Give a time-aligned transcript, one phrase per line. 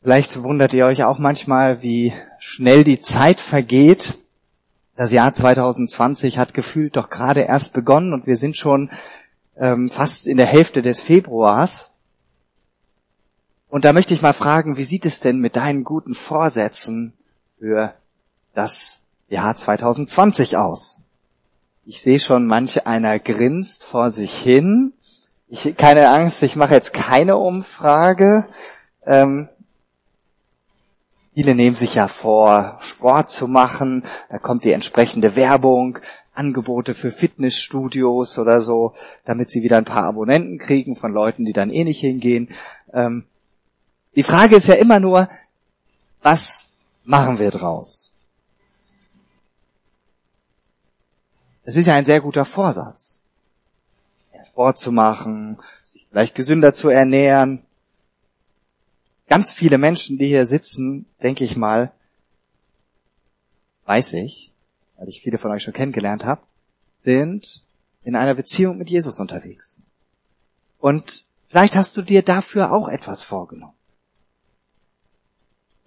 [0.00, 4.18] Vielleicht wundert ihr euch auch manchmal, wie schnell die Zeit vergeht.
[4.94, 8.90] Das Jahr 2020 hat gefühlt doch gerade erst begonnen und wir sind schon
[9.56, 11.90] ähm, fast in der Hälfte des Februars.
[13.68, 17.12] Und da möchte ich mal fragen, wie sieht es denn mit deinen guten Vorsätzen
[17.58, 17.92] für
[18.54, 21.00] das Jahr 2020 aus?
[21.84, 24.92] Ich sehe schon, manch einer grinst vor sich hin.
[25.48, 28.46] Ich, keine Angst, ich mache jetzt keine Umfrage.
[29.04, 29.48] Ähm,
[31.38, 34.02] viele nehmen sich ja vor, Sport zu machen.
[34.28, 36.00] Da kommt die entsprechende Werbung,
[36.34, 41.52] Angebote für Fitnessstudios oder so, damit sie wieder ein paar Abonnenten kriegen von Leuten, die
[41.52, 42.48] dann eh nicht hingehen.
[42.92, 43.24] Ähm,
[44.16, 45.28] die Frage ist ja immer nur,
[46.22, 46.72] was
[47.04, 48.10] machen wir draus?
[51.62, 53.28] Es ist ja ein sehr guter Vorsatz.
[54.44, 57.62] Sport zu machen, sich vielleicht gesünder zu ernähren.
[59.28, 61.92] Ganz viele Menschen, die hier sitzen, denke ich mal,
[63.84, 64.52] weiß ich,
[64.96, 66.42] weil ich viele von euch schon kennengelernt habe,
[66.92, 67.62] sind
[68.02, 69.80] in einer Beziehung mit Jesus unterwegs.
[70.78, 73.74] Und vielleicht hast du dir dafür auch etwas vorgenommen.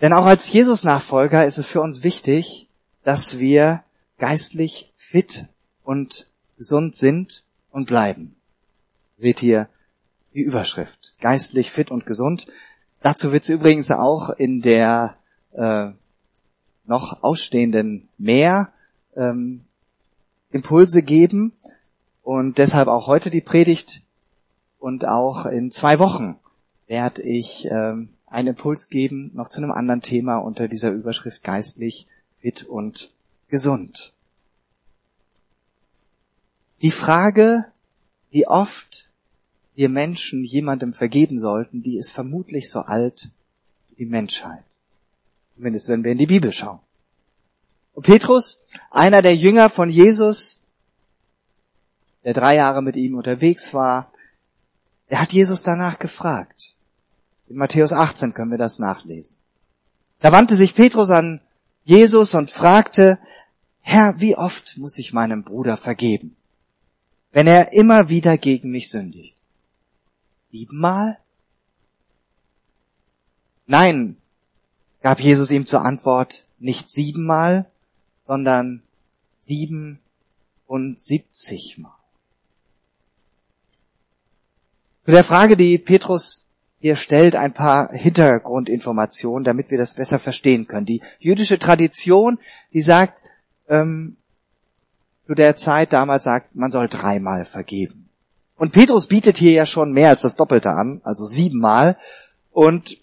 [0.02, 2.68] Denn auch als Jesus-Nachfolger ist es für uns wichtig,
[3.04, 3.84] dass wir
[4.18, 5.46] geistlich fit
[5.84, 8.36] und gesund sind und bleiben.
[9.18, 9.70] Seht hier
[10.34, 11.16] die Überschrift.
[11.20, 12.48] Geistlich fit und gesund.
[13.02, 15.16] Dazu wird es übrigens auch in der
[15.54, 15.90] äh,
[16.86, 18.72] noch ausstehenden mehr
[19.16, 19.66] ähm,
[20.52, 21.54] Impulse geben
[22.24, 24.02] und deshalb auch heute die Predigt
[24.80, 26.38] und auch in zwei Wochen
[26.88, 32.08] werde ich ähm, einen Impuls geben, noch zu einem anderen Thema unter dieser Überschrift geistlich,
[32.40, 33.14] fit und
[33.50, 34.14] gesund.
[36.82, 37.66] Die Frage,
[38.32, 39.11] wie oft
[39.76, 43.30] wir Menschen jemandem vergeben sollten, die ist vermutlich so alt
[43.90, 44.64] wie die Menschheit.
[45.56, 46.80] Zumindest wenn wir in die Bibel schauen.
[47.94, 50.62] Und Petrus, einer der Jünger von Jesus,
[52.24, 54.12] der drei Jahre mit ihm unterwegs war,
[55.08, 56.76] er hat Jesus danach gefragt.
[57.48, 59.36] In Matthäus 18 können wir das nachlesen.
[60.20, 61.42] Da wandte sich Petrus an
[61.84, 63.20] Jesus und fragte,
[63.82, 66.36] Herr, wie oft muss ich meinem Bruder vergeben,
[67.32, 69.36] wenn er immer wieder gegen mich sündigt?
[70.52, 71.18] Siebenmal?
[73.68, 74.18] Nein,
[75.02, 77.72] gab Jesus ihm zur Antwort, nicht siebenmal,
[78.28, 78.84] sondern
[79.40, 81.94] siebenundsiebzigmal.
[85.06, 86.48] Zu der Frage, die Petrus
[86.82, 90.86] ihr stellt ein paar Hintergrundinformationen, damit wir das besser verstehen können.
[90.86, 92.40] Die jüdische Tradition,
[92.74, 93.24] die sagt,
[93.70, 94.18] ähm,
[95.28, 98.01] zu der Zeit damals sagt, man soll dreimal vergeben.
[98.62, 101.98] Und Petrus bietet hier ja schon mehr als das Doppelte an, also siebenmal.
[102.52, 103.00] Und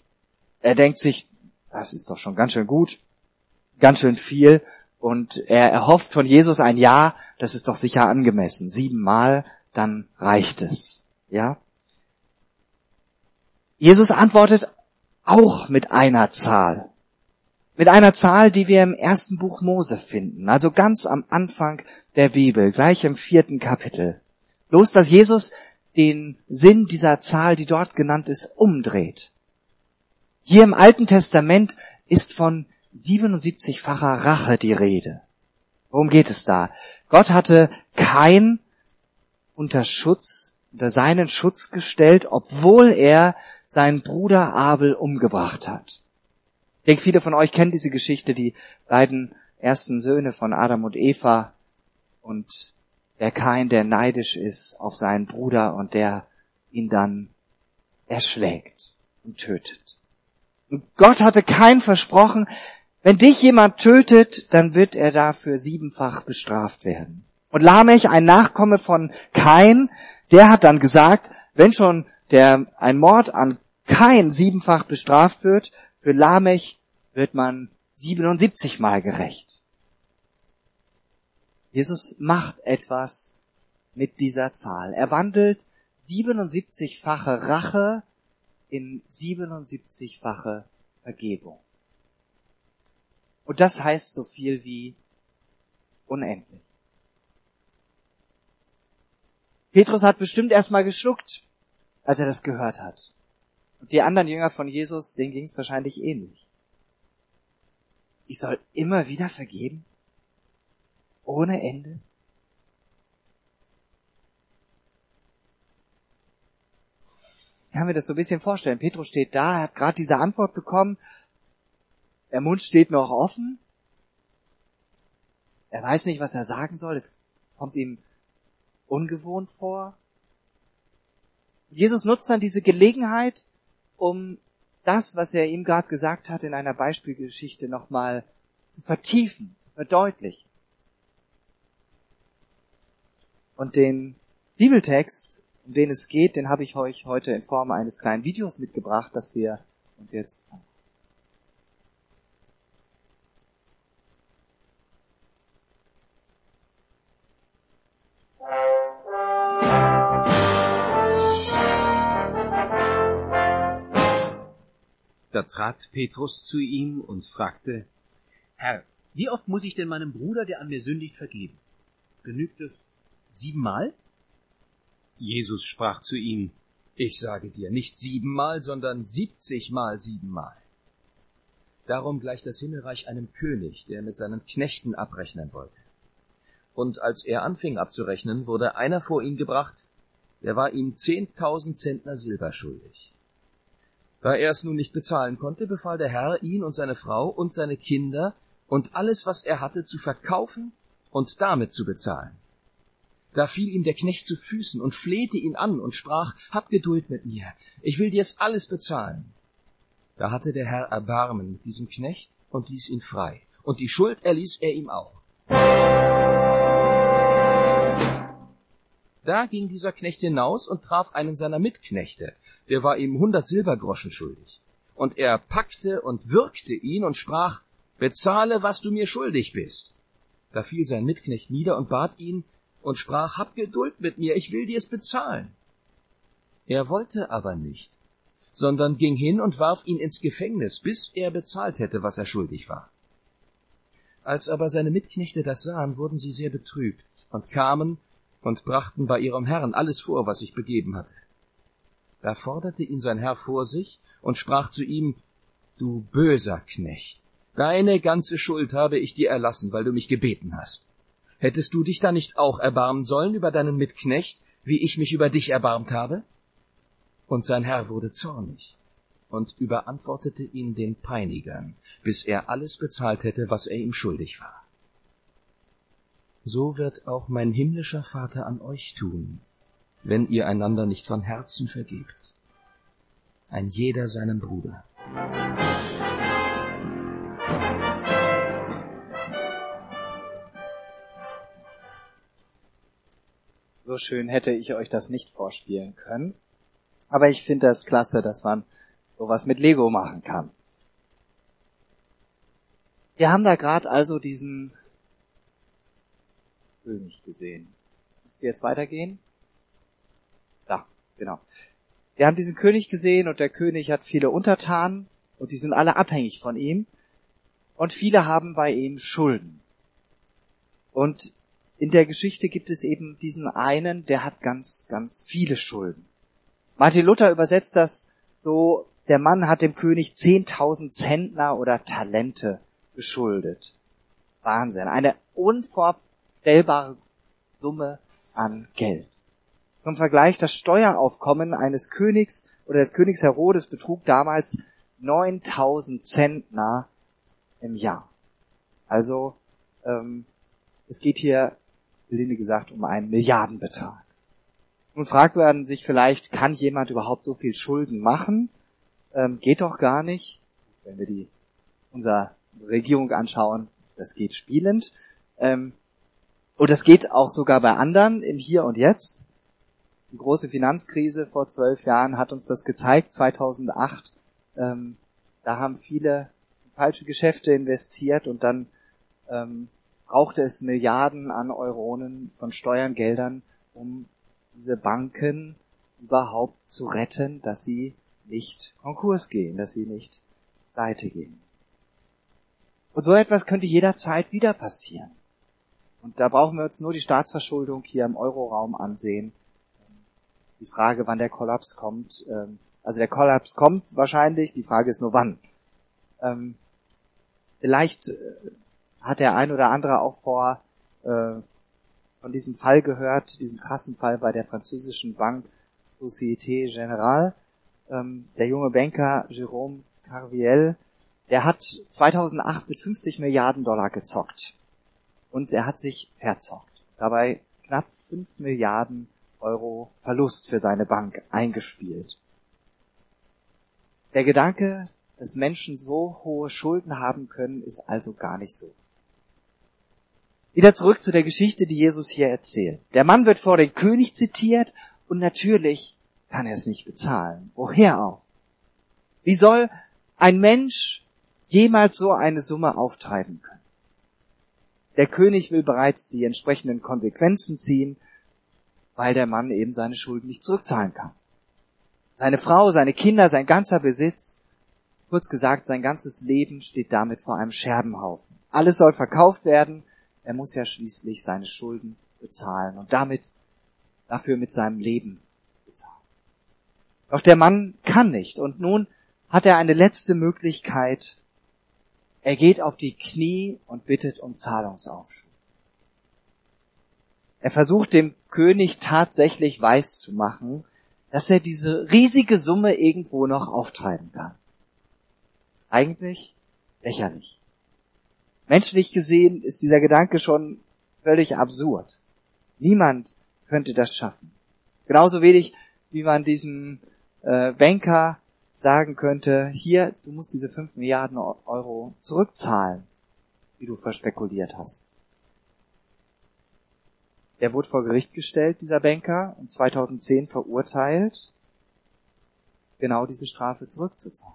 [0.61, 1.27] er denkt sich,
[1.69, 2.97] das ist doch schon ganz schön gut,
[3.77, 4.61] ganz schön viel.
[4.99, 8.69] Und er erhofft von Jesus ein Ja, das ist doch sicher angemessen.
[8.69, 9.43] Siebenmal,
[9.73, 11.03] dann reicht es.
[11.27, 11.57] Ja?
[13.77, 14.65] Jesus antwortet
[15.25, 16.87] auch mit einer Zahl.
[17.75, 21.81] Mit einer Zahl, die wir im ersten Buch Mose finden, also ganz am Anfang
[22.15, 24.21] der Bibel, gleich im vierten Kapitel.
[24.69, 25.51] Bloß, dass Jesus
[25.95, 29.31] den Sinn dieser Zahl, die dort genannt ist, umdreht.
[30.43, 31.75] Hier im Alten Testament
[32.07, 32.65] ist von
[32.95, 35.21] 77-facher Rache die Rede.
[35.89, 36.69] Worum geht es da?
[37.09, 38.59] Gott hatte kein
[39.55, 46.01] unter Schutz, unter seinen Schutz gestellt, obwohl er seinen Bruder Abel umgebracht hat.
[46.81, 48.53] Ich denke, viele von euch kennen diese Geschichte, die
[48.87, 51.53] beiden ersten Söhne von Adam und Eva
[52.21, 52.73] und
[53.19, 56.25] der Kain, der neidisch ist auf seinen Bruder und der
[56.71, 57.29] ihn dann
[58.07, 59.97] erschlägt und tötet.
[60.69, 62.47] Und Gott hatte kein versprochen,
[63.01, 67.25] wenn dich jemand tötet, dann wird er dafür siebenfach bestraft werden.
[67.49, 69.89] Und Lamech, ein Nachkomme von Kain,
[70.31, 73.57] der hat dann gesagt, wenn schon der ein Mord an
[73.87, 76.79] Kain siebenfach bestraft wird, für Lamech
[77.13, 79.58] wird man 77 mal gerecht.
[81.71, 83.33] Jesus macht etwas
[83.95, 84.93] mit dieser Zahl.
[84.93, 85.65] Er wandelt
[86.01, 88.03] 77-fache Rache
[88.69, 90.63] in 77-fache
[91.03, 91.59] Vergebung.
[93.45, 94.95] Und das heißt so viel wie
[96.07, 96.61] unendlich.
[99.71, 101.43] Petrus hat bestimmt erstmal geschluckt,
[102.03, 103.11] als er das gehört hat.
[103.79, 106.45] Und die anderen Jünger von Jesus, denen ging es wahrscheinlich ähnlich.
[108.27, 109.85] Ich soll immer wieder vergeben?
[111.29, 111.99] Ohne Ende?
[117.71, 118.79] Kann mir das so ein bisschen vorstellen.
[118.79, 120.97] Petrus steht da, er hat gerade diese Antwort bekommen.
[122.31, 123.59] Der Mund steht noch offen.
[125.69, 126.97] Er weiß nicht, was er sagen soll.
[126.97, 127.19] Es
[127.57, 127.99] kommt ihm
[128.87, 129.95] ungewohnt vor.
[131.69, 133.45] Jesus nutzt dann diese Gelegenheit,
[133.97, 134.39] um
[134.83, 138.23] das, was er ihm gerade gesagt hat, in einer Beispielgeschichte nochmal
[138.71, 140.48] zu vertiefen, zu verdeutlichen.
[143.59, 144.15] Und den
[144.55, 148.57] Bibeltext, um den es geht, den habe ich euch heute in Form eines kleinen Videos
[148.57, 149.59] mitgebracht, das wir
[149.97, 150.45] uns jetzt
[165.33, 167.85] Da trat Petrus zu ihm und fragte,
[168.55, 171.59] Herr, wie oft muss ich denn meinem Bruder, der an mir sündigt, vergeben?
[172.23, 172.93] Genügt es
[173.33, 173.93] siebenmal?
[175.17, 176.51] Jesus sprach zu ihm,
[176.95, 180.55] Ich sage dir, nicht siebenmal, sondern siebzigmal siebenmal.
[181.87, 185.79] Darum gleicht das Himmelreich einem König, der mit seinen Knechten abrechnen wollte.
[186.75, 189.85] Und als er anfing abzurechnen, wurde einer vor ihn gebracht,
[190.41, 193.13] der war ihm zehntausend Zentner Silber schuldig.
[194.21, 197.53] Da er es nun nicht bezahlen konnte, befahl der Herr, ihn und seine Frau und
[197.53, 198.35] seine Kinder
[198.67, 200.73] und alles, was er hatte, zu verkaufen
[201.09, 202.38] und damit zu bezahlen.
[203.33, 207.09] Da fiel ihm der Knecht zu Füßen und flehte ihn an und sprach, Hab Geduld
[207.09, 209.33] mit mir, ich will dir's alles bezahlen.
[210.17, 214.23] Da hatte der Herr Erbarmen mit diesem Knecht und ließ ihn frei, und die Schuld
[214.23, 215.13] erließ er ihm auch.
[219.23, 222.33] Da ging dieser Knecht hinaus und traf einen seiner Mitknechte,
[222.67, 224.59] der war ihm hundert Silbergroschen schuldig.
[224.95, 227.61] Und er packte und würgte ihn und sprach,
[227.99, 229.93] Bezahle, was du mir schuldig bist.
[230.51, 232.43] Da fiel sein Mitknecht nieder und bat ihn
[232.81, 235.51] und sprach, Hab Geduld mit mir, ich will dir's bezahlen.
[236.67, 237.91] Er wollte aber nicht,
[238.51, 242.69] sondern ging hin und warf ihn ins Gefängnis, bis er bezahlt hätte, was er schuldig
[242.69, 242.89] war.
[244.23, 247.97] Als aber seine Mitknechte das sahen, wurden sie sehr betrübt und kamen
[248.41, 251.15] und brachten bei ihrem Herrn alles vor, was sich begeben hatte.
[252.21, 255.15] Da forderte ihn sein Herr vor sich und sprach zu ihm,
[255.77, 257.21] Du böser Knecht,
[257.55, 260.85] deine ganze Schuld habe ich dir erlassen, weil du mich gebeten hast.
[261.39, 265.29] Hättest du dich da nicht auch erbarmen sollen über deinen Mitknecht, wie ich mich über
[265.29, 266.23] dich erbarmt habe?
[267.27, 268.77] Und sein Herr wurde zornig
[269.29, 274.63] und überantwortete ihn den Peinigern, bis er alles bezahlt hätte, was er ihm schuldig war.
[276.43, 279.39] So wird auch mein himmlischer Vater an euch tun,
[280.03, 282.33] wenn ihr einander nicht von Herzen vergebt.
[283.49, 284.83] Ein jeder seinem Bruder.
[293.89, 296.35] So schön hätte ich euch das nicht vorspielen können.
[297.09, 298.63] Aber ich finde das klasse, dass man
[299.17, 300.51] sowas mit Lego machen kann.
[303.17, 304.73] Wir haben da gerade also diesen
[306.83, 307.67] König gesehen.
[308.25, 309.17] Müsst ihr jetzt weitergehen?
[310.67, 310.85] Da,
[311.17, 311.39] genau.
[312.15, 315.07] Wir haben diesen König gesehen und der König hat viele Untertanen
[315.39, 316.85] und die sind alle abhängig von ihm
[317.75, 319.61] und viele haben bei ihm Schulden.
[320.93, 321.33] Und
[321.79, 326.05] in der Geschichte gibt es eben diesen einen, der hat ganz, ganz viele Schulden.
[326.77, 328.11] Martin Luther übersetzt das
[328.43, 332.59] so, der Mann hat dem König 10.000 Zentner oder Talente
[332.95, 333.75] geschuldet.
[334.43, 334.87] Wahnsinn.
[334.87, 336.97] Eine unvorstellbare
[337.61, 337.99] Summe
[338.33, 339.07] an Geld.
[339.81, 344.59] Zum Vergleich, das Steueraufkommen eines Königs oder des Königs Herodes betrug damals
[344.99, 346.87] 9000 Zentner
[347.61, 348.09] im Jahr.
[348.87, 349.35] Also
[349.85, 350.25] ähm,
[350.89, 351.55] es geht hier,
[352.09, 354.03] gelinde gesagt, um einen Milliardenbetrag.
[354.95, 358.49] Nun fragt man sich vielleicht, kann jemand überhaupt so viel Schulden machen?
[359.13, 360.41] Ähm, geht doch gar nicht.
[360.83, 361.27] Wenn wir die
[361.91, 362.31] unsere
[362.67, 364.91] Regierung anschauen, das geht spielend.
[365.37, 365.73] Ähm,
[366.57, 369.25] und das geht auch sogar bei anderen im Hier und Jetzt.
[370.11, 374.11] Die große Finanzkrise vor zwölf Jahren hat uns das gezeigt, 2008.
[374.57, 374.97] Ähm,
[375.43, 376.29] da haben viele
[376.75, 378.67] falsche Geschäfte investiert und dann
[379.29, 379.69] ähm,
[380.09, 383.43] brauchte es Milliarden an Euronen von Steuergeldern,
[383.75, 384.05] um
[384.55, 385.55] diese Banken
[386.01, 387.93] überhaupt zu retten, dass sie
[388.25, 390.21] nicht Konkurs gehen, dass sie nicht
[390.73, 391.39] pleite gehen.
[392.93, 395.11] Und so etwas könnte jederzeit wieder passieren.
[396.01, 399.31] Und da brauchen wir uns nur die Staatsverschuldung hier im Euroraum ansehen.
[400.59, 402.25] Die Frage, wann der Kollaps kommt.
[402.29, 405.37] Ähm, also der Kollaps kommt wahrscheinlich, die Frage ist nur wann.
[406.21, 406.55] Ähm,
[407.59, 408.15] vielleicht äh,
[409.01, 410.61] hat der ein oder andere auch vor
[411.03, 411.41] äh,
[412.21, 415.45] von diesem Fall gehört, diesem krassen Fall bei der französischen Bank
[415.99, 417.33] Société Générale.
[417.89, 420.75] ähm, der junge Banker Jerome Carviel,
[421.29, 424.55] der hat 2008 mit 50 Milliarden Dollar gezockt.
[425.31, 426.83] Und er hat sich verzockt.
[426.97, 429.07] Dabei knapp 5 Milliarden
[429.39, 432.17] Euro Verlust für seine Bank eingespielt.
[434.13, 434.87] Der Gedanke,
[435.17, 438.73] dass Menschen so hohe Schulden haben können, ist also gar nicht so.
[440.59, 442.81] Wieder zurück zu der Geschichte, die Jesus hier erzählt.
[442.93, 444.73] Der Mann wird vor den König zitiert
[445.07, 445.95] und natürlich
[446.29, 447.53] kann er es nicht bezahlen.
[447.55, 448.21] Woher auch?
[449.23, 449.69] Wie soll
[450.17, 451.05] ein Mensch
[451.47, 453.61] jemals so eine Summe auftreiben können?
[454.97, 457.95] Der König will bereits die entsprechenden Konsequenzen ziehen,
[458.97, 461.11] weil der Mann eben seine Schulden nicht zurückzahlen kann.
[462.17, 464.41] Seine Frau, seine Kinder, sein ganzer Besitz,
[465.09, 468.35] kurz gesagt, sein ganzes Leben steht damit vor einem Scherbenhaufen.
[468.51, 469.85] Alles soll verkauft werden,
[470.23, 473.31] er muss ja schließlich seine Schulden bezahlen und damit
[474.07, 475.21] dafür mit seinem Leben
[475.65, 475.93] bezahlen.
[477.09, 478.87] Doch der Mann kann nicht und nun
[479.29, 481.17] hat er eine letzte Möglichkeit.
[482.21, 485.29] Er geht auf die Knie und bittet um Zahlungsaufschub.
[487.41, 490.65] Er versucht dem König tatsächlich weiß zu machen,
[491.11, 494.35] dass er diese riesige Summe irgendwo noch auftreiben kann.
[495.69, 496.35] Eigentlich
[496.81, 497.38] lächerlich.
[498.49, 500.59] Menschlich gesehen ist dieser Gedanke schon
[501.03, 501.99] völlig absurd.
[502.57, 503.13] Niemand
[503.47, 504.31] könnte das schaffen.
[504.87, 505.53] Genauso wenig,
[505.91, 506.79] wie man diesem
[507.21, 508.17] äh, Banker
[508.57, 512.83] sagen könnte, hier, du musst diese 5 Milliarden Euro zurückzahlen,
[513.59, 514.93] die du verspekuliert hast.
[517.37, 521.31] Er wurde vor Gericht gestellt, dieser Banker, und 2010 verurteilt,
[522.79, 524.33] genau diese Strafe zurückzuzahlen.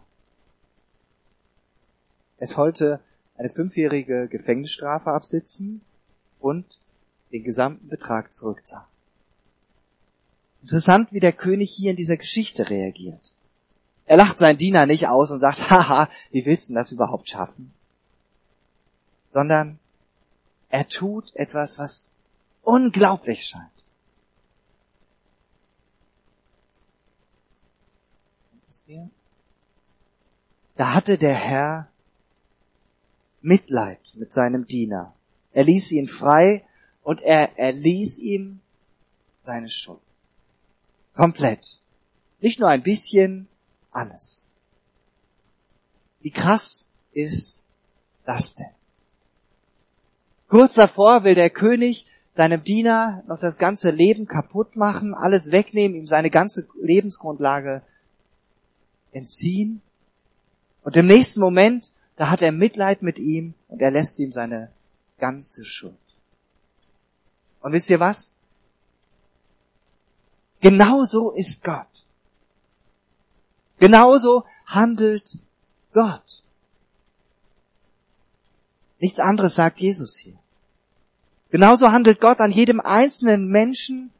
[2.38, 3.00] Er sollte
[3.36, 5.82] eine fünfjährige Gefängnisstrafe absitzen
[6.40, 6.78] und
[7.32, 8.86] den gesamten Betrag zurückzahlen.
[10.62, 13.34] Interessant, wie der König hier in dieser Geschichte reagiert.
[14.06, 17.72] Er lacht seinen Diener nicht aus und sagt, haha, wie willst du das überhaupt schaffen?
[19.32, 19.78] Sondern
[20.68, 22.12] er tut etwas, was
[22.62, 23.70] unglaublich scheint.
[30.76, 31.88] Da hatte der Herr
[33.44, 35.14] Mitleid mit seinem Diener.
[35.52, 36.64] Er ließ ihn frei
[37.02, 38.60] und er erließ ihm
[39.44, 40.00] seine Schuld.
[41.14, 41.80] Komplett.
[42.40, 43.46] Nicht nur ein bisschen,
[43.92, 44.48] alles.
[46.20, 47.64] Wie krass ist
[48.24, 48.66] das denn?
[50.48, 55.96] Kurz davor will der König seinem Diener noch das ganze Leben kaputt machen, alles wegnehmen,
[55.96, 57.82] ihm seine ganze Lebensgrundlage
[59.12, 59.82] entziehen.
[60.82, 64.70] Und im nächsten Moment, da hat er Mitleid mit ihm und er lässt ihm seine
[65.18, 65.94] ganze Schuld.
[67.60, 68.34] Und wisst ihr was?
[70.60, 71.86] Genauso ist Gott.
[73.78, 75.38] Genauso handelt
[75.92, 76.42] Gott.
[78.98, 80.38] Nichts anderes sagt Jesus hier.
[81.50, 84.10] Genauso handelt Gott an jedem einzelnen Menschen,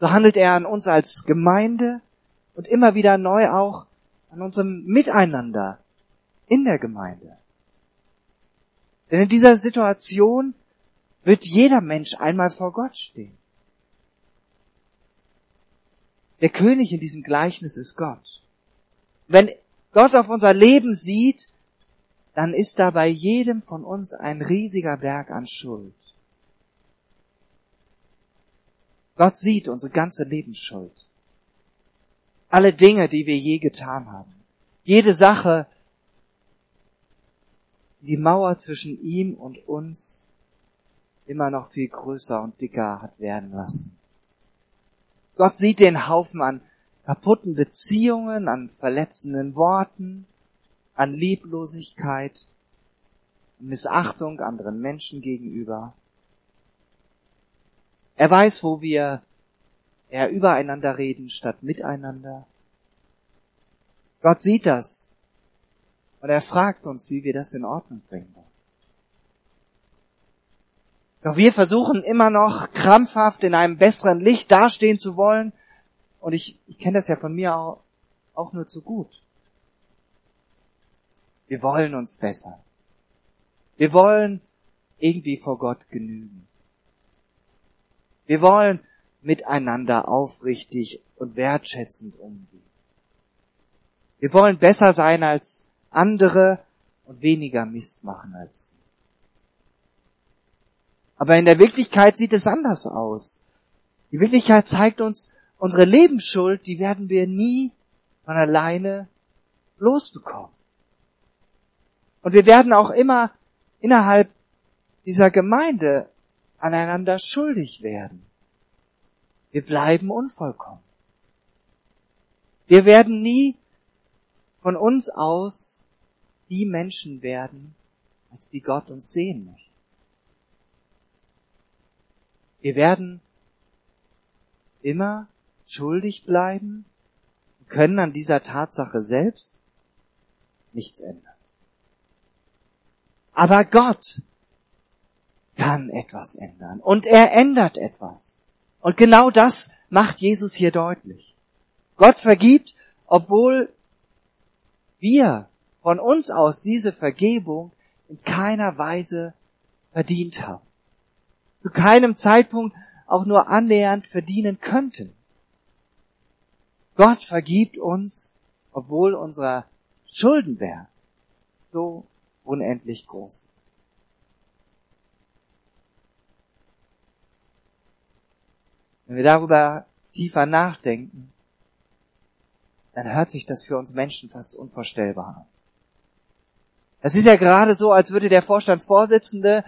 [0.00, 2.00] so handelt er an uns als Gemeinde
[2.54, 3.86] und immer wieder neu auch
[4.30, 5.78] an unserem Miteinander
[6.48, 7.36] in der Gemeinde.
[9.10, 10.54] Denn in dieser Situation
[11.22, 13.36] wird jeder Mensch einmal vor Gott stehen.
[16.40, 18.42] Der König in diesem Gleichnis ist Gott.
[19.28, 19.50] Wenn
[19.92, 21.46] Gott auf unser Leben sieht,
[22.34, 25.94] dann ist da bei jedem von uns ein riesiger Berg an Schuld.
[29.16, 30.92] Gott sieht unsere ganze Lebensschuld.
[32.48, 34.34] Alle Dinge, die wir je getan haben.
[34.82, 35.66] Jede Sache,
[38.04, 40.26] die Mauer zwischen ihm und uns
[41.26, 43.96] immer noch viel größer und dicker hat werden lassen.
[45.36, 46.60] Gott sieht den Haufen an
[47.06, 50.26] kaputten Beziehungen, an verletzenden Worten,
[50.94, 52.46] an Lieblosigkeit,
[53.58, 55.94] Missachtung anderen Menschen gegenüber.
[58.16, 59.22] Er weiß, wo wir
[60.08, 62.46] eher übereinander reden statt miteinander.
[64.22, 65.13] Gott sieht das
[66.24, 68.46] und er fragt uns, wie wir das in Ordnung bringen wollen.
[71.22, 75.52] Doch wir versuchen immer noch krampfhaft in einem besseren Licht dastehen zu wollen.
[76.20, 77.82] Und ich, ich kenne das ja von mir auch,
[78.32, 79.20] auch nur zu gut.
[81.46, 82.58] Wir wollen uns besser.
[83.76, 84.40] Wir wollen
[84.98, 86.48] irgendwie vor Gott genügen.
[88.24, 88.80] Wir wollen
[89.20, 92.64] miteinander aufrichtig und wertschätzend umgehen.
[94.20, 96.60] Wir wollen besser sein als andere
[97.06, 98.74] und weniger Mist machen als sie.
[101.16, 103.42] Aber in der Wirklichkeit sieht es anders aus.
[104.10, 107.72] Die Wirklichkeit zeigt uns, unsere Lebensschuld, die werden wir nie
[108.24, 109.08] von alleine
[109.78, 110.50] losbekommen.
[112.22, 113.30] Und wir werden auch immer
[113.80, 114.30] innerhalb
[115.04, 116.08] dieser Gemeinde
[116.58, 118.24] aneinander schuldig werden.
[119.52, 120.80] Wir bleiben unvollkommen.
[122.66, 123.56] Wir werden nie
[124.62, 125.83] von uns aus
[126.50, 127.74] die Menschen werden,
[128.30, 129.70] als die Gott uns sehen möchte.
[132.60, 133.20] Wir werden
[134.82, 135.28] immer
[135.66, 136.84] schuldig bleiben,
[137.68, 139.56] können an dieser Tatsache selbst
[140.72, 141.34] nichts ändern.
[143.32, 144.22] Aber Gott
[145.56, 148.38] kann etwas ändern und er ändert etwas.
[148.80, 151.34] Und genau das macht Jesus hier deutlich.
[151.96, 152.74] Gott vergibt,
[153.06, 153.72] obwohl
[155.00, 155.48] wir
[155.84, 157.70] von uns aus diese Vergebung
[158.08, 159.34] in keiner Weise
[159.92, 160.66] verdient haben.
[161.62, 162.74] Zu keinem Zeitpunkt
[163.06, 165.12] auch nur annähernd verdienen könnten.
[166.96, 168.32] Gott vergibt uns,
[168.72, 169.66] obwohl unser
[170.06, 170.88] Schuldenberg
[171.70, 172.06] so
[172.44, 173.66] unendlich groß ist.
[179.04, 181.30] Wenn wir darüber tiefer nachdenken,
[182.94, 185.53] dann hört sich das für uns Menschen fast unvorstellbar an.
[187.04, 189.62] Es ist ja gerade so, als würde der Vorstandsvorsitzende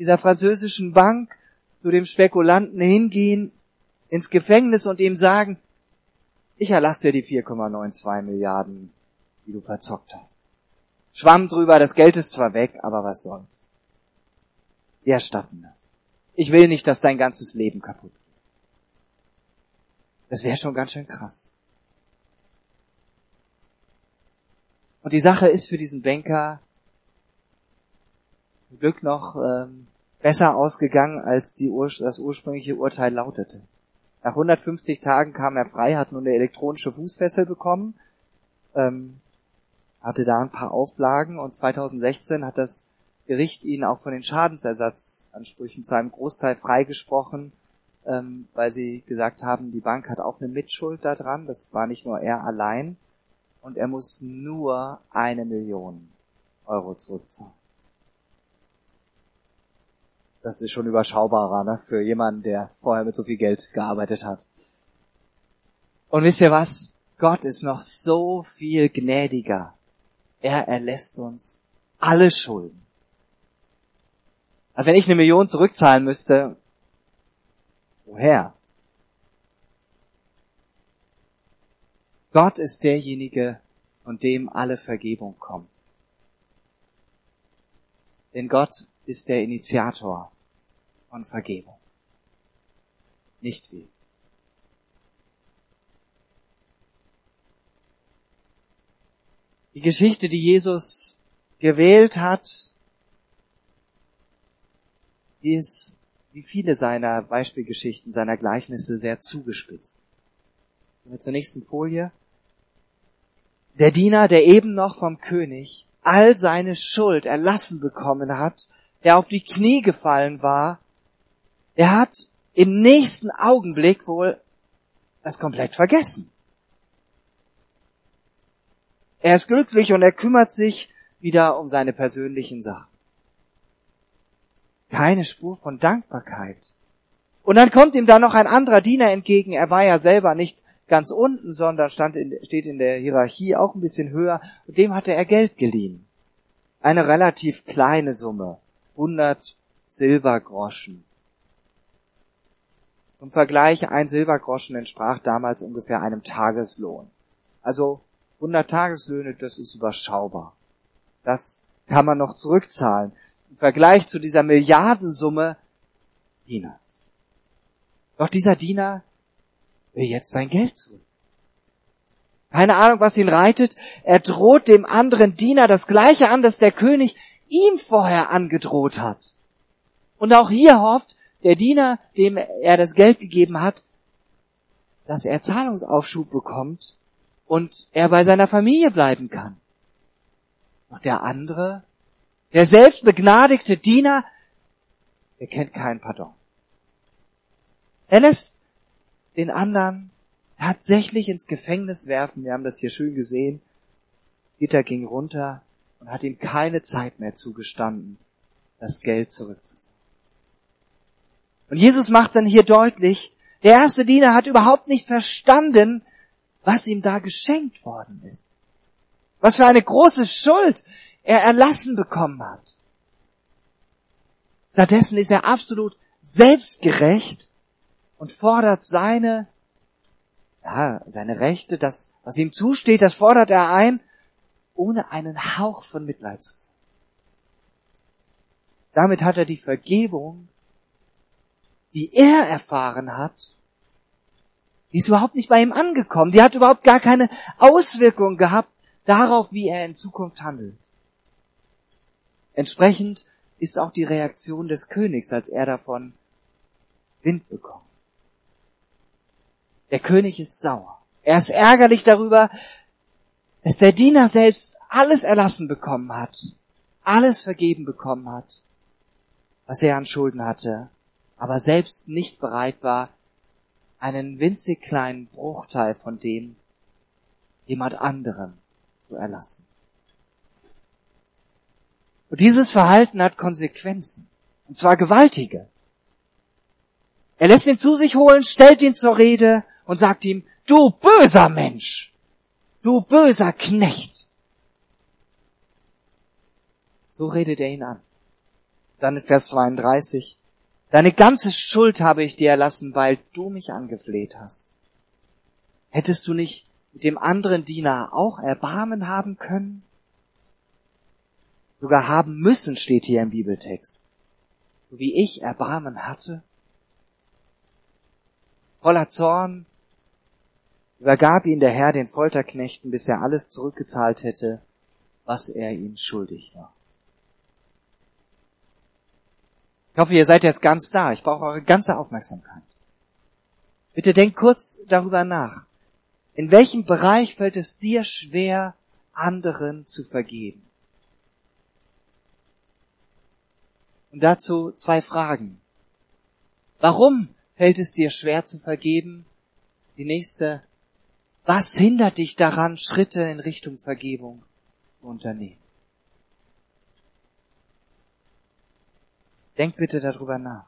[0.00, 1.38] dieser französischen Bank
[1.80, 3.52] zu dem Spekulanten hingehen
[4.08, 5.58] ins Gefängnis und ihm sagen,
[6.56, 8.92] ich erlasse dir die 4,92 Milliarden,
[9.46, 10.40] die du verzockt hast.
[11.12, 13.68] Schwamm drüber, das Geld ist zwar weg, aber was soll's.
[15.04, 15.88] Wir erstatten das.
[16.34, 18.22] Ich will nicht, dass dein ganzes Leben kaputt geht.
[20.30, 21.52] Das wäre schon ganz schön krass.
[25.04, 26.60] Und die Sache ist für diesen Banker
[28.72, 29.86] zum Glück noch ähm,
[30.22, 33.60] besser ausgegangen, als die Ur das ursprüngliche Urteil lautete.
[34.22, 37.94] Nach 150 Tagen kam er frei, hat nun eine elektronische Fußfessel bekommen,
[38.74, 39.20] ähm,
[40.00, 42.88] hatte da ein paar Auflagen und 2016 hat das
[43.26, 47.52] Gericht ihn auch von den Schadensersatzansprüchen zu einem Großteil freigesprochen,
[48.06, 52.06] ähm, weil sie gesagt haben, die Bank hat auch eine Mitschuld daran, das war nicht
[52.06, 52.96] nur er allein
[53.60, 56.08] und er muss nur eine Million
[56.64, 57.61] Euro zurückzahlen.
[60.42, 64.46] Das ist schon überschaubarer ne, für jemanden, der vorher mit so viel Geld gearbeitet hat.
[66.08, 66.92] Und wisst ihr was?
[67.18, 69.74] Gott ist noch so viel gnädiger.
[70.40, 71.60] Er erlässt uns
[71.98, 72.82] alle Schulden.
[74.74, 76.56] Also wenn ich eine Million zurückzahlen müsste,
[78.06, 78.52] woher?
[82.32, 83.60] Gott ist derjenige,
[84.02, 85.70] von dem alle Vergebung kommt.
[88.34, 90.30] Denn Gott ist der Initiator
[91.10, 91.76] von Vergebung.
[93.40, 93.86] Nicht wir.
[99.74, 101.18] Die Geschichte, die Jesus
[101.58, 102.74] gewählt hat,
[105.42, 105.98] die ist
[106.32, 110.00] wie viele seiner Beispielgeschichten, seiner Gleichnisse sehr zugespitzt.
[111.02, 112.12] Kommen wir zur nächsten Folie.
[113.74, 118.68] Der Diener, der eben noch vom König all seine Schuld erlassen bekommen hat,
[119.04, 120.78] der auf die Knie gefallen war,
[121.76, 124.40] der hat im nächsten Augenblick wohl
[125.22, 126.30] das komplett vergessen.
[129.20, 130.88] Er ist glücklich und er kümmert sich
[131.20, 132.88] wieder um seine persönlichen Sachen.
[134.90, 136.74] Keine Spur von Dankbarkeit.
[137.44, 139.52] Und dann kommt ihm da noch ein anderer Diener entgegen.
[139.52, 143.74] Er war ja selber nicht ganz unten, sondern stand in, steht in der Hierarchie auch
[143.74, 144.40] ein bisschen höher.
[144.66, 146.04] Und dem hatte er Geld geliehen.
[146.80, 148.58] Eine relativ kleine Summe.
[149.02, 151.04] 100 Silbergroschen.
[153.18, 157.10] Zum Vergleich, ein Silbergroschen entsprach damals ungefähr einem Tageslohn.
[157.62, 158.00] Also
[158.36, 160.54] 100 Tageslöhne, das ist überschaubar.
[161.24, 163.12] Das kann man noch zurückzahlen.
[163.50, 165.56] Im Vergleich zu dieser Milliardensumme
[166.46, 167.06] Peanuts.
[168.18, 169.02] Doch dieser Diener
[169.94, 171.00] will jetzt sein Geld zurück.
[172.50, 173.76] Keine Ahnung, was ihn reitet.
[174.04, 177.16] Er droht dem anderen Diener das gleiche an, das der König
[177.52, 179.34] ihm vorher angedroht hat.
[180.18, 183.84] Und auch hier hofft der Diener, dem er das Geld gegeben hat,
[185.06, 186.96] dass er Zahlungsaufschub bekommt
[187.46, 189.56] und er bei seiner Familie bleiben kann.
[190.88, 191.82] Und der andere,
[192.52, 194.24] der selbstbegnadigte Diener,
[195.38, 196.32] der kennt keinen Pardon.
[198.08, 198.60] Er lässt
[199.36, 200.10] den anderen
[200.58, 202.44] tatsächlich ins Gefängnis werfen.
[202.44, 203.60] Wir haben das hier schön gesehen.
[204.58, 205.62] Gitter ging runter
[206.02, 208.18] und hat ihm keine Zeit mehr zugestanden,
[208.80, 209.96] das Geld zurückzuzahlen.
[211.70, 216.02] Und Jesus macht dann hier deutlich, der erste Diener hat überhaupt nicht verstanden,
[216.64, 218.50] was ihm da geschenkt worden ist.
[219.38, 220.84] Was für eine große Schuld
[221.22, 222.76] er erlassen bekommen hat.
[224.72, 227.48] Stattdessen ist er absolut selbstgerecht
[228.18, 229.46] und fordert seine,
[230.64, 234.00] ja, seine Rechte, das, was ihm zusteht, das fordert er ein,
[234.74, 236.78] ohne einen Hauch von Mitleid zu zeigen.
[238.94, 240.48] Damit hat er die Vergebung,
[241.94, 243.56] die er erfahren hat,
[244.92, 246.32] die ist überhaupt nicht bei ihm angekommen.
[246.32, 248.68] Die hat überhaupt gar keine Auswirkung gehabt
[249.04, 250.76] darauf, wie er in Zukunft handelt.
[252.54, 253.24] Entsprechend
[253.58, 256.12] ist auch die Reaktion des Königs, als er davon
[257.22, 257.82] Wind bekommt.
[259.90, 260.98] Der König ist sauer.
[261.22, 262.50] Er ist ärgerlich darüber,
[263.64, 266.36] dass der Diener selbst alles erlassen bekommen hat,
[267.04, 268.62] alles vergeben bekommen hat,
[269.66, 270.88] was er an Schulden hatte,
[271.36, 273.08] aber selbst nicht bereit war,
[273.98, 276.56] einen winzig kleinen Bruchteil von dem
[277.66, 278.54] jemand anderem
[279.08, 279.64] zu erlassen.
[282.28, 284.28] Und dieses Verhalten hat Konsequenzen.
[284.66, 285.68] Und zwar gewaltige.
[287.38, 291.48] Er lässt ihn zu sich holen, stellt ihn zur Rede und sagt ihm, du böser
[291.48, 292.11] Mensch,
[292.82, 294.28] du böser Knecht.
[297.10, 298.00] So redet er ihn an.
[298.98, 300.38] Dann in Vers 32.
[300.90, 304.76] Deine ganze Schuld habe ich dir erlassen, weil du mich angefleht hast.
[305.90, 309.82] Hättest du nicht mit dem anderen Diener auch Erbarmen haben können?
[311.80, 314.04] Sogar haben müssen steht hier im Bibeltext.
[314.90, 316.42] So wie ich Erbarmen hatte.
[318.80, 319.66] Voller Zorn
[321.02, 324.62] übergab ihn der Herr den Folterknechten, bis er alles zurückgezahlt hätte,
[325.24, 326.72] was er ihm schuldig war.
[329.92, 331.12] Ich hoffe, ihr seid jetzt ganz da.
[331.12, 332.62] Ich brauche eure ganze Aufmerksamkeit.
[333.94, 335.66] Bitte denkt kurz darüber nach.
[336.34, 338.76] In welchem Bereich fällt es dir schwer,
[339.12, 340.62] anderen zu vergeben?
[344.12, 345.60] Und dazu zwei Fragen.
[346.78, 349.26] Warum fällt es dir schwer zu vergeben?
[349.96, 350.62] Die nächste.
[351.44, 354.44] Was hindert dich daran, Schritte in Richtung Vergebung
[355.00, 355.58] zu unternehmen?
[359.58, 360.66] Denkt bitte darüber nach.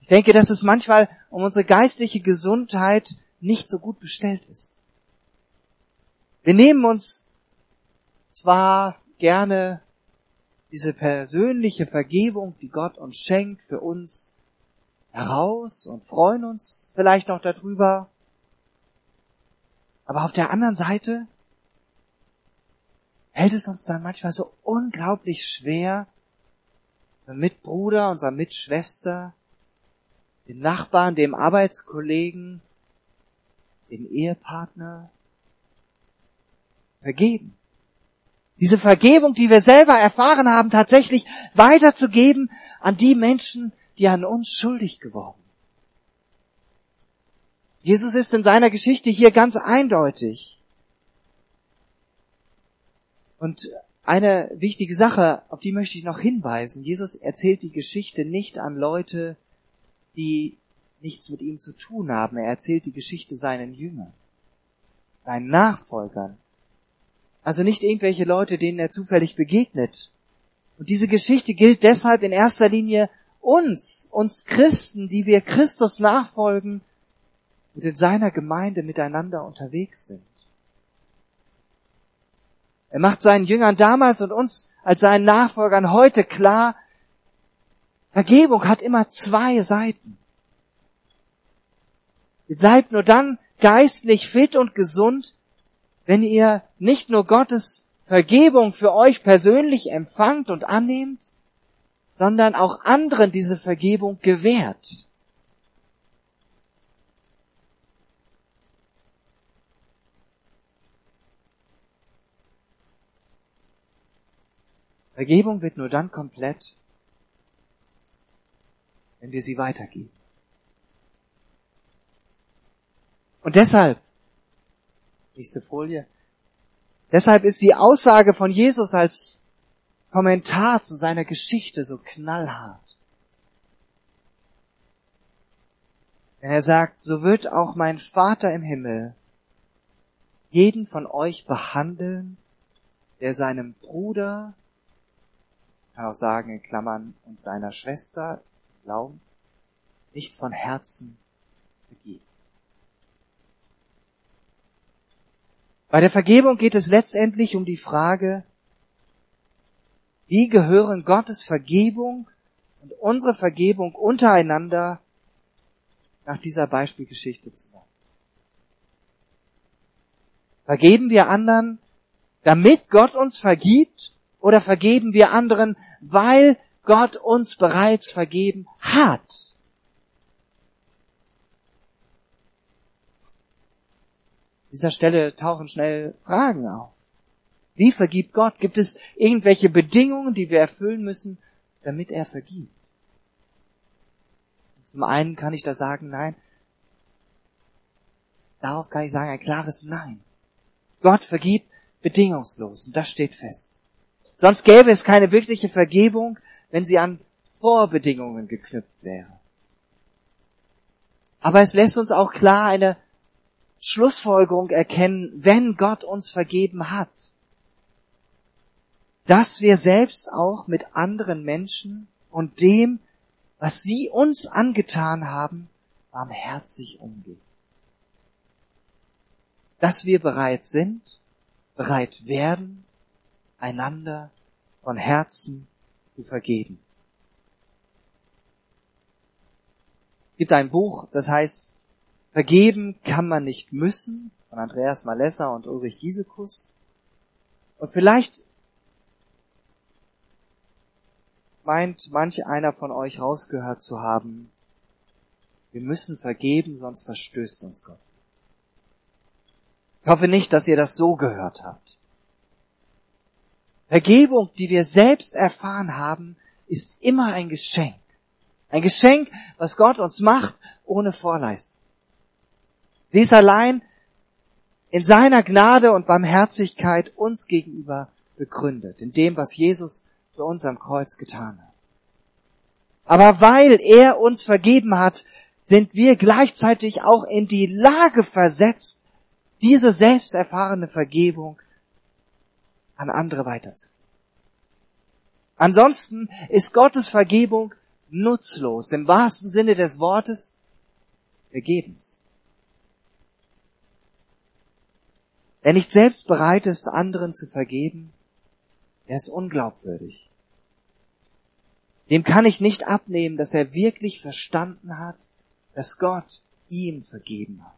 [0.00, 3.08] Ich denke, dass es manchmal um unsere geistliche Gesundheit
[3.40, 4.82] nicht so gut bestellt ist.
[6.42, 7.26] Wir nehmen uns
[8.32, 9.82] zwar gerne
[10.72, 14.32] diese persönliche Vergebung, die Gott uns schenkt, für uns
[15.18, 18.08] heraus und freuen uns vielleicht noch darüber.
[20.06, 21.26] Aber auf der anderen Seite
[23.32, 26.06] hält es uns dann manchmal so unglaublich schwer,
[27.26, 29.34] Mitbruder, unserer Mitschwester,
[30.46, 32.62] dem Nachbarn, dem Arbeitskollegen,
[33.90, 35.10] dem Ehepartner
[37.02, 37.54] vergeben.
[38.60, 42.50] Diese Vergebung, die wir selber erfahren haben, tatsächlich weiterzugeben
[42.80, 45.42] an die Menschen, die an uns schuldig geworden.
[47.82, 50.58] Jesus ist in seiner Geschichte hier ganz eindeutig.
[53.38, 53.70] Und
[54.04, 56.82] eine wichtige Sache, auf die möchte ich noch hinweisen.
[56.82, 59.36] Jesus erzählt die Geschichte nicht an Leute,
[60.16, 60.56] die
[61.00, 62.36] nichts mit ihm zu tun haben.
[62.36, 64.12] Er erzählt die Geschichte seinen Jüngern,
[65.24, 66.36] seinen Nachfolgern.
[67.44, 70.10] Also nicht irgendwelche Leute, denen er zufällig begegnet.
[70.78, 73.08] Und diese Geschichte gilt deshalb in erster Linie
[73.40, 76.80] uns, uns Christen, die wir Christus nachfolgen
[77.74, 80.22] und in seiner Gemeinde miteinander unterwegs sind.
[82.90, 86.74] Er macht seinen Jüngern damals und uns als seinen Nachfolgern heute klar,
[88.12, 90.18] Vergebung hat immer zwei Seiten.
[92.48, 95.34] Ihr bleibt nur dann geistlich fit und gesund,
[96.06, 101.30] wenn ihr nicht nur Gottes Vergebung für euch persönlich empfangt und annehmt,
[102.18, 105.08] sondern auch anderen diese Vergebung gewährt.
[115.14, 116.76] Vergebung wird nur dann komplett,
[119.20, 120.10] wenn wir sie weitergeben.
[123.42, 124.00] Und deshalb,
[125.34, 126.06] nächste Folie,
[127.10, 129.42] deshalb ist die Aussage von Jesus als
[130.10, 132.96] Kommentar zu seiner Geschichte so knallhart.
[136.40, 139.14] Wenn er sagt, so wird auch mein Vater im Himmel
[140.50, 142.36] jeden von euch behandeln,
[143.20, 144.54] der seinem Bruder
[145.98, 148.40] kann auch sagen in Klammern, und seiner Schwester
[148.84, 149.20] glauben,
[150.14, 151.18] nicht von Herzen
[151.88, 152.24] vergeben.
[155.88, 158.44] Bei der Vergebung geht es letztendlich um die Frage,
[160.28, 162.28] wie gehören Gottes Vergebung
[162.82, 165.00] und unsere Vergebung untereinander
[166.26, 167.84] nach dieser Beispielgeschichte zusammen?
[170.66, 171.78] Vergeben wir anderen,
[172.44, 179.54] damit Gott uns vergibt, oder vergeben wir anderen, weil Gott uns bereits vergeben hat?
[184.64, 187.07] An dieser Stelle tauchen schnell Fragen auf.
[187.78, 188.58] Wie vergibt Gott?
[188.58, 191.38] Gibt es irgendwelche Bedingungen, die wir erfüllen müssen,
[191.84, 192.74] damit er vergibt?
[194.82, 196.34] Zum einen kann ich da sagen, nein.
[198.60, 200.18] Darauf kann ich sagen ein klares Nein.
[201.00, 201.70] Gott vergibt
[202.02, 203.84] bedingungslos und das steht fest.
[204.34, 206.38] Sonst gäbe es keine wirkliche Vergebung,
[206.72, 207.20] wenn sie an
[207.60, 209.38] Vorbedingungen geknüpft wäre.
[211.40, 212.96] Aber es lässt uns auch klar eine
[213.78, 217.32] Schlussfolgerung erkennen, wenn Gott uns vergeben hat,
[219.28, 222.98] dass wir selbst auch mit anderen Menschen und dem,
[223.58, 225.68] was sie uns angetan haben,
[226.10, 227.40] barmherzig umgehen.
[229.80, 231.02] Dass wir bereit sind,
[231.76, 232.84] bereit werden,
[233.58, 234.30] einander
[234.82, 235.68] von Herzen
[236.16, 236.78] zu vergeben.
[240.32, 241.76] Es gibt ein Buch, das heißt
[242.32, 246.68] Vergeben kann man nicht müssen, von Andreas Malessa und Ulrich Giesekus.
[247.78, 248.47] Und vielleicht
[251.68, 254.50] meint manch einer von euch rausgehört zu haben,
[255.70, 257.98] wir müssen vergeben, sonst verstößt uns Gott.
[260.02, 261.98] Ich hoffe nicht, dass ihr das so gehört habt.
[263.88, 266.36] Vergebung, die wir selbst erfahren haben,
[266.68, 268.00] ist immer ein Geschenk.
[268.70, 270.54] Ein Geschenk, was Gott uns macht,
[270.86, 271.80] ohne Vorleistung.
[273.12, 273.82] Sie ist allein
[274.88, 280.06] in seiner Gnade und Barmherzigkeit uns gegenüber begründet, in dem, was Jesus
[280.38, 281.74] für uns am Kreuz getan hat.
[283.04, 285.24] Aber weil er uns vergeben hat,
[285.60, 289.04] sind wir gleichzeitig auch in die Lage versetzt,
[289.62, 291.58] diese selbst erfahrene Vergebung
[292.94, 293.98] an andere weiterzugeben.
[295.56, 297.74] Ansonsten ist Gottes Vergebung
[298.08, 300.54] nutzlos, im wahrsten Sinne des Wortes
[301.50, 302.22] vergebens.
[305.62, 308.12] Wer nicht selbst bereit ist, anderen zu vergeben,
[309.08, 310.27] der ist unglaubwürdig.
[312.10, 315.16] Dem kann ich nicht abnehmen, dass er wirklich verstanden hat,
[315.74, 317.74] dass Gott ihm vergeben hat.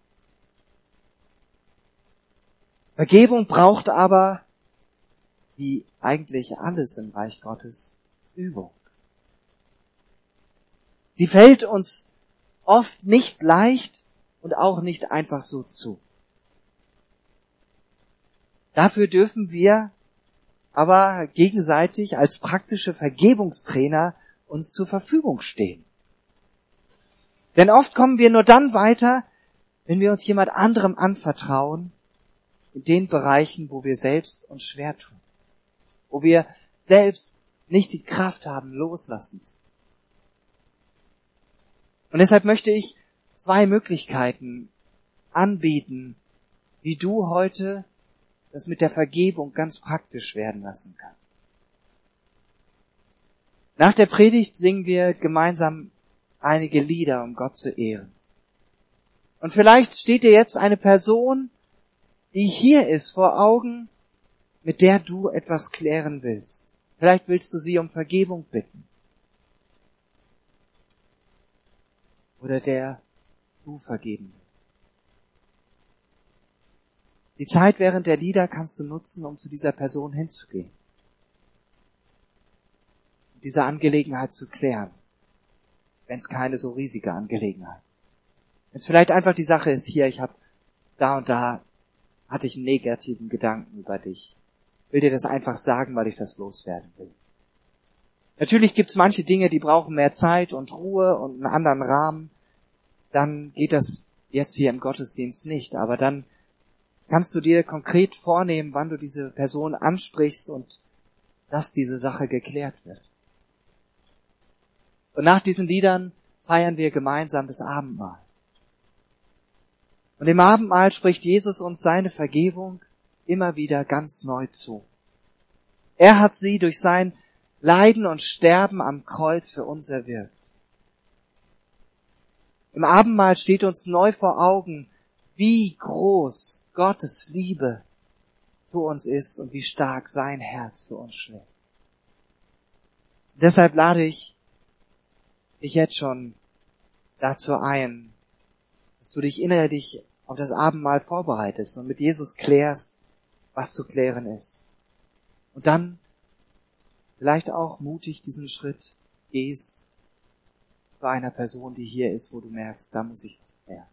[2.94, 4.42] Vergebung braucht aber,
[5.56, 7.96] wie eigentlich alles im Reich Gottes,
[8.36, 8.70] Übung.
[11.18, 12.12] Die fällt uns
[12.64, 14.04] oft nicht leicht
[14.42, 15.98] und auch nicht einfach so zu.
[18.74, 19.90] Dafür dürfen wir
[20.80, 24.14] aber gegenseitig als praktische Vergebungstrainer
[24.46, 25.84] uns zur Verfügung stehen.
[27.54, 29.22] Denn oft kommen wir nur dann weiter,
[29.84, 31.92] wenn wir uns jemand anderem anvertrauen,
[32.72, 35.20] in den Bereichen, wo wir selbst uns schwer tun,
[36.08, 36.46] wo wir
[36.78, 37.34] selbst
[37.68, 39.56] nicht die Kraft haben, loslassen zu.
[42.10, 42.96] Und deshalb möchte ich
[43.36, 44.70] zwei Möglichkeiten
[45.30, 46.16] anbieten,
[46.80, 47.84] wie du heute
[48.52, 51.14] das mit der Vergebung ganz praktisch werden lassen kann.
[53.76, 55.90] Nach der Predigt singen wir gemeinsam
[56.40, 58.12] einige Lieder, um Gott zu ehren.
[59.40, 61.50] Und vielleicht steht dir jetzt eine Person,
[62.34, 63.88] die hier ist, vor Augen,
[64.62, 66.76] mit der du etwas klären willst.
[66.98, 68.84] Vielleicht willst du sie um Vergebung bitten.
[72.42, 73.00] Oder der
[73.64, 74.40] du vergeben willst.
[77.40, 80.70] Die Zeit während der Lieder kannst du nutzen, um zu dieser Person hinzugehen.
[83.42, 84.90] Diese Angelegenheit zu klären.
[86.06, 88.10] Wenn es keine so riesige Angelegenheit ist.
[88.72, 90.34] Wenn es vielleicht einfach die Sache ist, hier, ich habe
[90.98, 91.62] da und da
[92.28, 94.36] hatte ich einen negativen Gedanken über dich.
[94.88, 97.10] Ich will dir das einfach sagen, weil ich das loswerden will.
[98.38, 102.30] Natürlich gibt's manche Dinge, die brauchen mehr Zeit und Ruhe und einen anderen Rahmen.
[103.12, 105.74] Dann geht das jetzt hier im Gottesdienst nicht.
[105.74, 106.26] Aber dann
[107.10, 110.78] kannst du dir konkret vornehmen, wann du diese Person ansprichst und
[111.50, 113.02] dass diese Sache geklärt wird.
[115.14, 118.20] Und nach diesen Liedern feiern wir gemeinsam das Abendmahl.
[120.20, 122.80] Und im Abendmahl spricht Jesus uns seine Vergebung
[123.26, 124.84] immer wieder ganz neu zu.
[125.96, 127.12] Er hat sie durch sein
[127.60, 130.32] Leiden und Sterben am Kreuz für uns erwirkt.
[132.72, 134.88] Im Abendmahl steht uns neu vor Augen,
[135.40, 137.80] wie groß Gottes Liebe
[138.66, 141.46] zu uns ist und wie stark sein Herz für uns schlägt.
[143.36, 144.36] Deshalb lade ich
[145.62, 146.34] dich jetzt schon
[147.20, 148.12] dazu ein,
[148.98, 152.98] dass du dich innerlich auf das Abendmahl vorbereitest und mit Jesus klärst,
[153.54, 154.70] was zu klären ist.
[155.54, 155.98] Und dann
[157.16, 158.94] vielleicht auch mutig diesen Schritt
[159.30, 159.86] gehst
[161.00, 163.86] bei einer Person, die hier ist, wo du merkst, da muss ich was klären.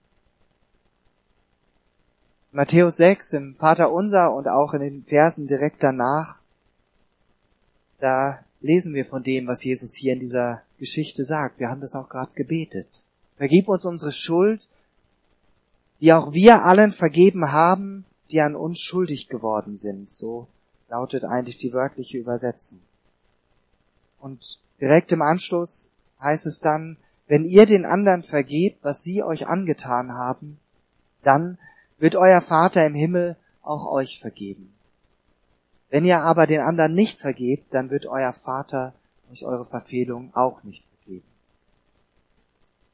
[2.51, 6.39] Matthäus 6 im Vater Unser und auch in den Versen direkt danach,
[7.99, 11.59] da lesen wir von dem, was Jesus hier in dieser Geschichte sagt.
[11.59, 12.87] Wir haben das auch gerade gebetet.
[13.35, 14.67] Vergib uns unsere Schuld,
[15.99, 20.09] wie auch wir allen vergeben haben, die an uns schuldig geworden sind.
[20.09, 20.47] So
[20.89, 22.79] lautet eigentlich die wörtliche Übersetzung.
[24.19, 25.89] Und direkt im Anschluss
[26.21, 30.59] heißt es dann, wenn ihr den anderen vergebt, was sie euch angetan haben,
[31.23, 31.57] dann
[31.97, 34.73] wird euer Vater im Himmel auch euch vergeben.
[35.89, 38.93] Wenn ihr aber den anderen nicht vergebt, dann wird euer Vater
[39.31, 41.27] euch eure Verfehlung auch nicht vergeben.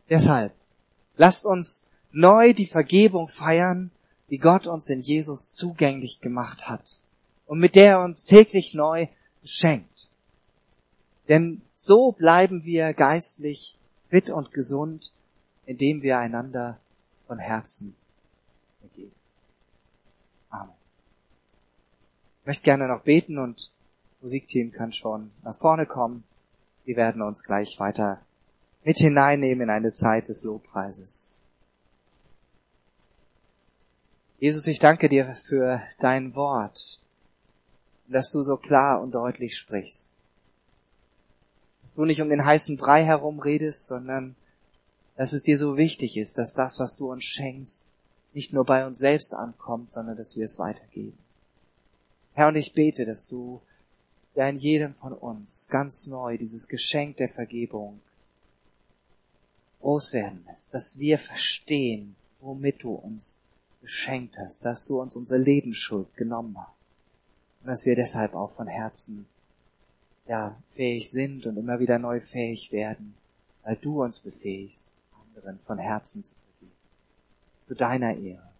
[0.10, 0.54] Deshalb,
[1.16, 3.92] lasst uns neu die Vergebung feiern,
[4.30, 7.02] die Gott uns in Jesus zugänglich gemacht hat
[7.46, 9.08] und mit der er uns täglich neu
[9.44, 10.10] schenkt.
[11.30, 13.78] Denn so bleiben wir geistlich
[14.10, 15.12] fit und gesund,
[15.66, 16.80] indem wir einander
[17.28, 17.96] von Herzen
[18.80, 19.16] vergeben.
[20.50, 20.74] Amen.
[22.28, 23.72] Ich möchte gerne noch beten und
[24.22, 26.24] Musikteam kann schon nach vorne kommen.
[26.86, 28.22] Wir werden uns gleich weiter
[28.84, 31.36] mit hineinnehmen in eine Zeit des Lobpreises.
[34.40, 37.02] Jesus, ich danke dir für dein Wort,
[38.08, 40.14] dass du so klar und deutlich sprichst
[41.84, 44.36] dass du nicht um den heißen Brei herum redest, sondern
[45.16, 47.92] dass es dir so wichtig ist, dass das, was du uns schenkst,
[48.34, 51.18] nicht nur bei uns selbst ankommt, sondern dass wir es weitergeben.
[52.34, 53.62] Herr, und ich bete, dass du
[54.36, 58.02] ja in jedem von uns ganz neu dieses Geschenk der Vergebung
[59.82, 63.40] groß werden lässt, dass wir verstehen, womit du uns
[63.82, 66.88] geschenkt hast, dass du uns unsere Lebensschuld genommen hast
[67.62, 69.28] und dass wir deshalb auch von Herzen
[70.26, 73.14] ja, fähig sind und immer wieder neu fähig werden,
[73.64, 74.94] weil du uns befähigst,
[75.36, 76.78] anderen von Herzen zu vergeben.
[77.68, 78.53] Zu deiner Ehre.